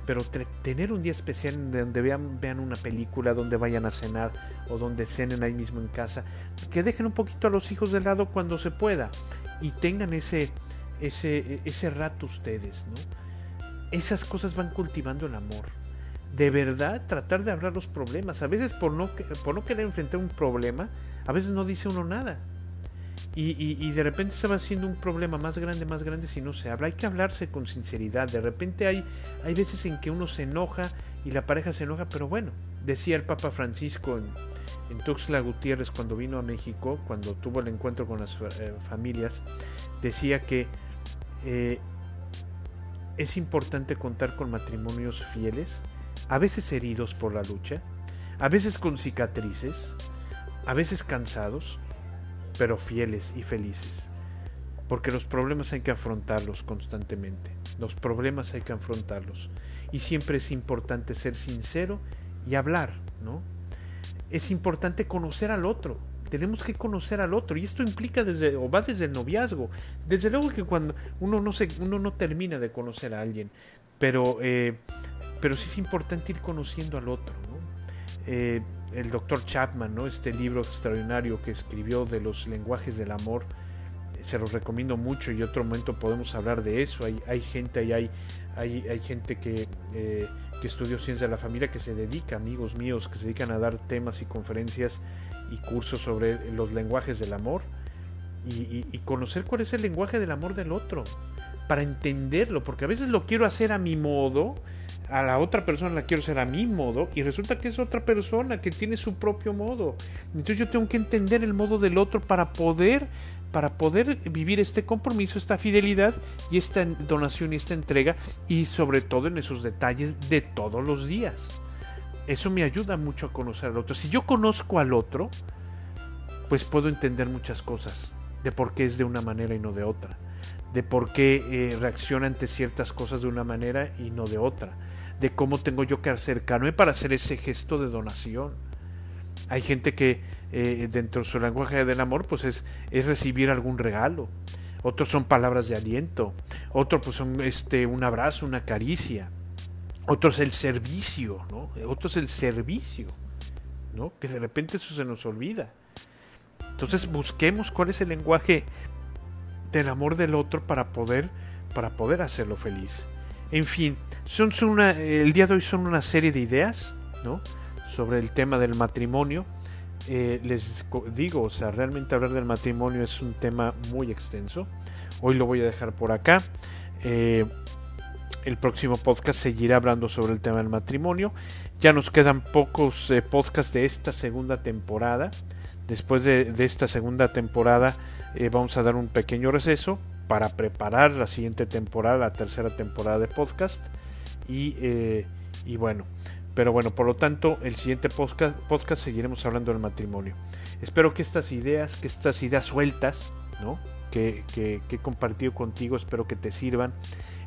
pero 0.08 0.22
tener 0.62 0.90
un 0.90 1.02
día 1.02 1.12
especial 1.12 1.70
donde 1.70 2.00
vean, 2.00 2.40
vean 2.40 2.60
una 2.60 2.76
película, 2.76 3.34
donde 3.34 3.58
vayan 3.58 3.84
a 3.84 3.90
cenar 3.90 4.32
o 4.70 4.78
donde 4.78 5.04
cenen 5.04 5.42
ahí 5.42 5.52
mismo 5.52 5.82
en 5.82 5.88
casa, 5.88 6.24
que 6.70 6.82
dejen 6.82 7.04
un 7.04 7.12
poquito 7.12 7.48
a 7.48 7.50
los 7.50 7.70
hijos 7.72 7.92
de 7.92 8.00
lado 8.00 8.24
cuando 8.24 8.56
se 8.56 8.70
pueda 8.70 9.10
y 9.60 9.70
tengan 9.72 10.14
ese 10.14 10.50
ese, 10.98 11.60
ese 11.66 11.90
rato 11.90 12.24
ustedes, 12.24 12.86
¿no? 12.86 12.94
Esas 13.90 14.24
cosas 14.24 14.56
van 14.56 14.70
cultivando 14.70 15.26
el 15.26 15.34
amor. 15.34 15.66
De 16.34 16.48
verdad, 16.48 17.02
tratar 17.06 17.44
de 17.44 17.50
hablar 17.50 17.74
los 17.74 17.86
problemas. 17.86 18.40
A 18.40 18.46
veces 18.46 18.72
por 18.72 18.92
no, 18.92 19.10
por 19.44 19.54
no 19.54 19.66
querer 19.66 19.84
enfrentar 19.84 20.20
un 20.20 20.30
problema, 20.30 20.88
a 21.26 21.32
veces 21.32 21.50
no 21.50 21.66
dice 21.66 21.86
uno 21.86 22.02
nada. 22.02 22.38
Y, 23.40 23.76
y, 23.78 23.92
de 23.92 24.02
repente 24.02 24.34
se 24.34 24.48
va 24.48 24.56
haciendo 24.56 24.88
un 24.88 24.96
problema 24.96 25.38
más 25.38 25.58
grande, 25.58 25.86
más 25.86 26.02
grande 26.02 26.26
si 26.26 26.40
no 26.40 26.52
se 26.52 26.70
habla. 26.70 26.88
Hay 26.88 26.94
que 26.94 27.06
hablarse 27.06 27.48
con 27.48 27.68
sinceridad. 27.68 28.28
De 28.28 28.40
repente 28.40 28.88
hay, 28.88 29.04
hay 29.44 29.54
veces 29.54 29.86
en 29.86 30.00
que 30.00 30.10
uno 30.10 30.26
se 30.26 30.42
enoja 30.42 30.90
y 31.24 31.30
la 31.30 31.46
pareja 31.46 31.72
se 31.72 31.84
enoja, 31.84 32.08
pero 32.08 32.26
bueno, 32.26 32.50
decía 32.84 33.14
el 33.14 33.22
Papa 33.22 33.52
Francisco 33.52 34.18
en, 34.18 34.24
en 34.90 34.98
Tuxtla 35.04 35.38
Gutiérrez 35.38 35.92
cuando 35.92 36.16
vino 36.16 36.36
a 36.40 36.42
México, 36.42 36.98
cuando 37.06 37.34
tuvo 37.34 37.60
el 37.60 37.68
encuentro 37.68 38.08
con 38.08 38.18
las 38.18 38.36
eh, 38.58 38.74
familias, 38.88 39.40
decía 40.02 40.40
que 40.40 40.66
eh, 41.44 41.78
es 43.18 43.36
importante 43.36 43.94
contar 43.94 44.34
con 44.34 44.50
matrimonios 44.50 45.24
fieles, 45.32 45.82
a 46.28 46.38
veces 46.38 46.72
heridos 46.72 47.14
por 47.14 47.34
la 47.34 47.42
lucha, 47.42 47.82
a 48.40 48.48
veces 48.48 48.80
con 48.80 48.98
cicatrices, 48.98 49.94
a 50.66 50.74
veces 50.74 51.04
cansados, 51.04 51.78
pero 52.58 52.76
fieles 52.76 53.32
y 53.36 53.42
felices. 53.42 54.08
Porque 54.88 55.10
los 55.10 55.24
problemas 55.24 55.72
hay 55.72 55.80
que 55.80 55.90
afrontarlos 55.90 56.62
constantemente. 56.62 57.50
Los 57.78 57.94
problemas 57.94 58.54
hay 58.54 58.62
que 58.62 58.72
afrontarlos. 58.72 59.50
Y 59.92 60.00
siempre 60.00 60.38
es 60.38 60.50
importante 60.50 61.14
ser 61.14 61.36
sincero 61.36 62.00
y 62.46 62.54
hablar, 62.54 62.92
¿no? 63.22 63.42
Es 64.30 64.50
importante 64.50 65.06
conocer 65.06 65.50
al 65.50 65.64
otro 65.64 65.98
tenemos 66.28 66.62
que 66.62 66.74
conocer 66.74 67.20
al 67.20 67.34
otro 67.34 67.56
y 67.56 67.64
esto 67.64 67.82
implica 67.82 68.22
desde 68.22 68.56
o 68.56 68.70
va 68.70 68.82
desde 68.82 69.06
el 69.06 69.12
noviazgo 69.12 69.70
desde 70.06 70.30
luego 70.30 70.50
que 70.50 70.62
cuando 70.62 70.94
uno 71.20 71.40
no 71.40 71.52
se 71.52 71.68
uno 71.80 71.98
no 71.98 72.12
termina 72.12 72.58
de 72.58 72.70
conocer 72.70 73.14
a 73.14 73.20
alguien 73.20 73.50
pero 73.98 74.38
eh, 74.40 74.76
pero 75.40 75.54
sí 75.54 75.64
es 75.64 75.78
importante 75.78 76.32
ir 76.32 76.40
conociendo 76.40 76.98
al 76.98 77.08
otro 77.08 77.34
eh, 78.28 78.62
el 78.94 79.10
doctor 79.10 79.44
Chapman 79.44 79.94
no 79.94 80.06
este 80.06 80.32
libro 80.32 80.60
extraordinario 80.60 81.42
que 81.42 81.50
escribió 81.50 82.04
de 82.04 82.20
los 82.20 82.46
lenguajes 82.46 82.96
del 82.96 83.10
amor 83.10 83.44
se 84.22 84.38
los 84.38 84.52
recomiendo 84.52 84.96
mucho 84.96 85.30
y 85.32 85.42
otro 85.42 85.62
momento 85.64 85.98
podemos 85.98 86.34
hablar 86.34 86.62
de 86.62 86.82
eso. 86.82 87.04
Hay, 87.04 87.40
gente 87.40 87.94
hay, 88.56 89.00
gente 89.00 89.36
que 89.36 89.68
eh, 89.94 90.28
que 90.60 90.66
estudió 90.66 90.98
ciencia 90.98 91.26
de 91.26 91.30
la 91.30 91.38
familia, 91.38 91.70
que 91.70 91.78
se 91.78 91.94
dedica, 91.94 92.36
amigos 92.36 92.74
míos, 92.74 93.08
que 93.08 93.18
se 93.18 93.24
dedican 93.24 93.50
a 93.50 93.58
dar 93.58 93.78
temas 93.78 94.22
y 94.22 94.24
conferencias 94.24 95.00
y 95.50 95.56
cursos 95.58 96.00
sobre 96.00 96.50
los 96.52 96.72
lenguajes 96.72 97.18
del 97.18 97.32
amor 97.32 97.62
y, 98.46 98.98
conocer 99.04 99.44
cuál 99.44 99.60
es 99.60 99.72
el 99.72 99.82
lenguaje 99.82 100.18
del 100.18 100.30
amor 100.30 100.54
del 100.54 100.72
otro, 100.72 101.04
para 101.66 101.82
entenderlo, 101.82 102.64
porque 102.64 102.84
a 102.84 102.88
veces 102.88 103.08
lo 103.08 103.26
quiero 103.26 103.44
hacer 103.44 103.72
a 103.72 103.78
mi 103.78 103.96
modo, 103.96 104.54
a 105.10 105.22
la 105.22 105.38
otra 105.38 105.64
persona 105.64 105.94
la 105.94 106.02
quiero 106.02 106.22
hacer 106.22 106.38
a 106.38 106.44
mi 106.44 106.66
modo 106.66 107.08
y 107.14 107.22
resulta 107.22 107.58
que 107.58 107.68
es 107.68 107.78
otra 107.78 108.04
persona 108.04 108.60
que 108.60 108.70
tiene 108.70 108.96
su 108.96 109.14
propio 109.14 109.52
modo. 109.52 109.96
Entonces 110.28 110.58
yo 110.58 110.68
tengo 110.68 110.88
que 110.88 110.98
entender 110.98 111.42
el 111.42 111.54
modo 111.54 111.78
del 111.78 111.98
otro 111.98 112.20
para 112.20 112.52
poder 112.52 113.08
para 113.52 113.78
poder 113.78 114.16
vivir 114.30 114.60
este 114.60 114.84
compromiso, 114.84 115.38
esta 115.38 115.56
fidelidad 115.56 116.14
y 116.50 116.58
esta 116.58 116.84
donación 116.84 117.52
y 117.52 117.56
esta 117.56 117.72
entrega 117.74 118.16
y 118.46 118.66
sobre 118.66 119.00
todo 119.00 119.28
en 119.28 119.38
esos 119.38 119.62
detalles 119.62 120.28
de 120.28 120.42
todos 120.42 120.84
los 120.84 121.06
días. 121.06 121.60
Eso 122.26 122.50
me 122.50 122.62
ayuda 122.62 122.98
mucho 122.98 123.26
a 123.26 123.32
conocer 123.32 123.70
al 123.70 123.78
otro. 123.78 123.94
Si 123.94 124.10
yo 124.10 124.26
conozco 124.26 124.78
al 124.78 124.92
otro, 124.92 125.30
pues 126.50 126.64
puedo 126.64 126.90
entender 126.90 127.26
muchas 127.26 127.62
cosas 127.62 128.14
de 128.42 128.52
por 128.52 128.74
qué 128.74 128.84
es 128.84 128.98
de 128.98 129.04
una 129.04 129.22
manera 129.22 129.54
y 129.54 129.58
no 129.58 129.72
de 129.72 129.82
otra, 129.82 130.18
de 130.74 130.82
por 130.82 131.12
qué 131.12 131.42
eh, 131.50 131.76
reacciona 131.80 132.26
ante 132.26 132.46
ciertas 132.46 132.92
cosas 132.92 133.22
de 133.22 133.28
una 133.28 133.44
manera 133.44 133.94
y 133.98 134.10
no 134.10 134.24
de 134.24 134.36
otra, 134.36 134.76
de 135.20 135.30
cómo 135.30 135.58
tengo 135.58 135.84
yo 135.84 136.00
que 136.02 136.10
acercarme 136.10 136.72
para 136.72 136.92
hacer 136.92 137.12
ese 137.12 137.36
gesto 137.36 137.78
de 137.78 137.88
donación 137.88 138.68
hay 139.48 139.62
gente 139.62 139.94
que 139.94 140.20
eh, 140.52 140.88
dentro 140.90 141.22
de 141.22 141.28
su 141.28 141.38
lenguaje 141.38 141.84
del 141.84 142.00
amor 142.00 142.26
pues 142.26 142.44
es, 142.44 142.64
es 142.90 143.06
recibir 143.06 143.50
algún 143.50 143.78
regalo. 143.78 144.28
Otros 144.82 145.08
son 145.08 145.24
palabras 145.24 145.68
de 145.68 145.76
aliento. 145.76 146.34
Otros 146.70 147.02
pues 147.04 147.16
son 147.16 147.40
este, 147.40 147.86
un 147.86 148.04
abrazo, 148.04 148.46
una 148.46 148.64
caricia. 148.64 149.30
Otros 150.06 150.40
el 150.40 150.52
servicio, 150.52 151.44
¿no? 151.50 151.70
Otros 151.86 152.16
el 152.16 152.28
servicio, 152.28 153.08
¿no? 153.94 154.12
Que 154.18 154.28
de 154.28 154.38
repente 154.38 154.76
eso 154.76 154.94
se 154.94 155.04
nos 155.04 155.26
olvida. 155.26 155.72
Entonces 156.70 157.10
busquemos 157.10 157.70
cuál 157.70 157.90
es 157.90 158.00
el 158.00 158.10
lenguaje 158.10 158.64
del 159.72 159.88
amor 159.88 160.16
del 160.16 160.34
otro 160.34 160.66
para 160.66 160.92
poder, 160.92 161.28
para 161.74 161.96
poder 161.96 162.22
hacerlo 162.22 162.56
feliz. 162.56 163.06
En 163.50 163.64
fin, 163.64 163.96
son, 164.24 164.52
una, 164.62 164.90
el 164.90 165.32
día 165.32 165.46
de 165.46 165.54
hoy 165.54 165.60
son 165.60 165.86
una 165.86 166.02
serie 166.02 166.32
de 166.32 166.40
ideas, 166.40 166.94
¿no? 167.24 167.40
sobre 167.88 168.18
el 168.18 168.30
tema 168.30 168.58
del 168.58 168.74
matrimonio. 168.74 169.44
Eh, 170.06 170.40
les 170.44 170.86
digo, 171.14 171.42
o 171.42 171.50
sea, 171.50 171.70
realmente 171.70 172.14
hablar 172.14 172.30
del 172.30 172.44
matrimonio 172.44 173.02
es 173.02 173.20
un 173.20 173.34
tema 173.34 173.74
muy 173.90 174.10
extenso. 174.10 174.66
Hoy 175.20 175.34
lo 175.34 175.46
voy 175.46 175.60
a 175.62 175.64
dejar 175.64 175.92
por 175.92 176.12
acá. 176.12 176.42
Eh, 177.02 177.44
el 178.44 178.56
próximo 178.56 178.96
podcast 178.96 179.38
seguirá 179.38 179.76
hablando 179.76 180.08
sobre 180.08 180.32
el 180.32 180.40
tema 180.40 180.58
del 180.58 180.68
matrimonio. 180.68 181.32
Ya 181.80 181.92
nos 181.92 182.10
quedan 182.10 182.40
pocos 182.40 183.10
eh, 183.10 183.22
podcasts 183.22 183.72
de 183.72 183.84
esta 183.84 184.12
segunda 184.12 184.62
temporada. 184.62 185.30
Después 185.86 186.24
de, 186.24 186.54
esta 186.58 186.86
segunda 186.86 187.32
temporada 187.32 187.96
vamos 188.52 188.76
a 188.76 188.82
dar 188.82 188.94
un 188.94 189.08
pequeño 189.08 189.50
receso 189.50 189.98
para 190.28 190.50
preparar 190.50 191.10
la 191.12 191.26
siguiente 191.26 191.66
temporada, 191.66 192.18
la 192.18 192.32
tercera 192.32 192.76
temporada 192.76 193.18
de 193.18 193.28
podcast. 193.28 193.84
Y, 194.48 194.76
y 195.66 195.76
bueno, 195.76 196.04
pero 196.58 196.72
bueno, 196.72 196.90
por 196.90 197.06
lo 197.06 197.14
tanto, 197.14 197.56
el 197.62 197.76
siguiente 197.76 198.08
podcast, 198.08 198.56
podcast 198.68 199.00
seguiremos 199.00 199.46
hablando 199.46 199.70
del 199.70 199.80
matrimonio. 199.80 200.34
Espero 200.82 201.14
que 201.14 201.22
estas 201.22 201.52
ideas, 201.52 201.94
que 201.94 202.08
estas 202.08 202.42
ideas 202.42 202.64
sueltas, 202.64 203.32
¿no? 203.60 203.78
Que, 204.10 204.42
que, 204.52 204.82
he 204.90 204.98
compartido 204.98 205.54
contigo, 205.54 205.96
espero 205.96 206.26
que 206.26 206.34
te 206.34 206.50
sirvan. 206.50 206.92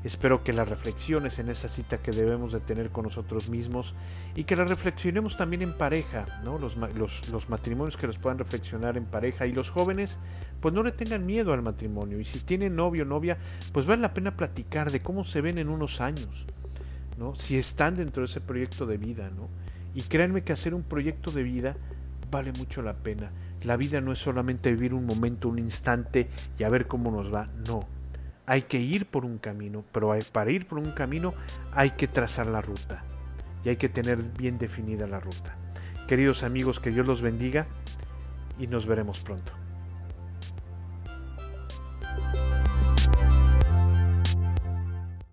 Espero 0.04 0.44
que 0.44 0.54
las 0.54 0.68
reflexiones 0.68 1.38
en 1.40 1.50
esa 1.50 1.68
cita 1.68 2.00
que 2.00 2.12
debemos 2.12 2.54
de 2.54 2.60
tener 2.60 2.90
con 2.90 3.06
nosotros 3.06 3.50
mismos 3.50 3.94
y 4.36 4.46
que 4.46 4.56
las 4.56 4.70
reflexionemos 4.70 5.38
también 5.38 5.62
en 5.62 5.78
pareja, 5.78 6.42
¿no? 6.44 6.58
Los, 6.58 6.78
los, 7.30 7.50
matrimonios 7.50 7.98
que 7.98 8.08
los 8.08 8.18
puedan 8.18 8.40
reflexionar 8.40 8.98
en 8.98 9.06
pareja 9.06 9.46
y 9.46 9.54
los 9.54 9.70
jóvenes, 9.70 10.18
pues 10.60 10.74
no 10.74 10.82
le 10.82 10.92
tengan 10.92 11.26
miedo 11.26 11.54
al 11.54 11.62
matrimonio. 11.62 12.20
Y 12.20 12.26
si 12.26 12.40
tienen 12.40 12.76
novio 12.76 13.04
o 13.04 13.08
novia, 13.08 13.38
pues 13.72 13.86
vale 13.86 14.02
la 14.02 14.14
pena 14.14 14.36
platicar 14.36 14.92
de 14.92 15.02
cómo 15.02 15.24
se 15.24 15.42
ven 15.42 15.58
en 15.58 15.70
unos 15.70 16.02
años 16.02 16.48
si 17.36 17.58
están 17.58 17.94
dentro 17.94 18.22
de 18.22 18.26
ese 18.26 18.42
proyecto 18.42 18.86
de 18.86 18.98
vida, 18.98 19.30
¿no? 19.30 19.50
Y 19.94 20.02
créanme 20.04 20.44
que 20.44 20.54
hacer 20.54 20.74
un 20.74 20.84
proyecto 20.84 21.32
de 21.32 21.44
vida 21.44 21.76
vale 22.32 22.52
mucho 22.54 22.82
la 22.82 22.94
pena. 22.94 23.32
La 23.64 23.78
vida 23.78 24.02
no 24.02 24.12
es 24.12 24.20
solamente 24.20 24.72
vivir 24.72 24.94
un 24.94 25.06
momento, 25.06 25.50
un 25.50 25.60
instante 25.60 26.30
y 26.58 26.64
a 26.64 26.70
ver 26.70 26.88
cómo 26.88 27.12
nos 27.12 27.34
va, 27.34 27.48
no. 27.68 27.88
Hay 28.52 28.64
que 28.64 28.82
ir 28.82 29.06
por 29.06 29.24
un 29.24 29.38
camino, 29.38 29.86
pero 29.94 30.14
para 30.34 30.52
ir 30.52 30.68
por 30.68 30.78
un 30.78 30.92
camino 30.92 31.34
hay 31.72 31.92
que 31.92 32.10
trazar 32.10 32.48
la 32.48 32.60
ruta 32.60 33.02
y 33.64 33.70
hay 33.70 33.78
que 33.78 33.88
tener 33.88 34.22
bien 34.22 34.58
definida 34.58 35.08
la 35.08 35.22
ruta. 35.22 35.56
Queridos 36.06 36.44
amigos, 36.44 36.82
que 36.82 36.92
Dios 36.92 37.08
los 37.08 37.22
bendiga 37.22 37.66
y 38.60 38.68
nos 38.68 38.86
veremos 38.88 39.22
pronto. 39.22 39.54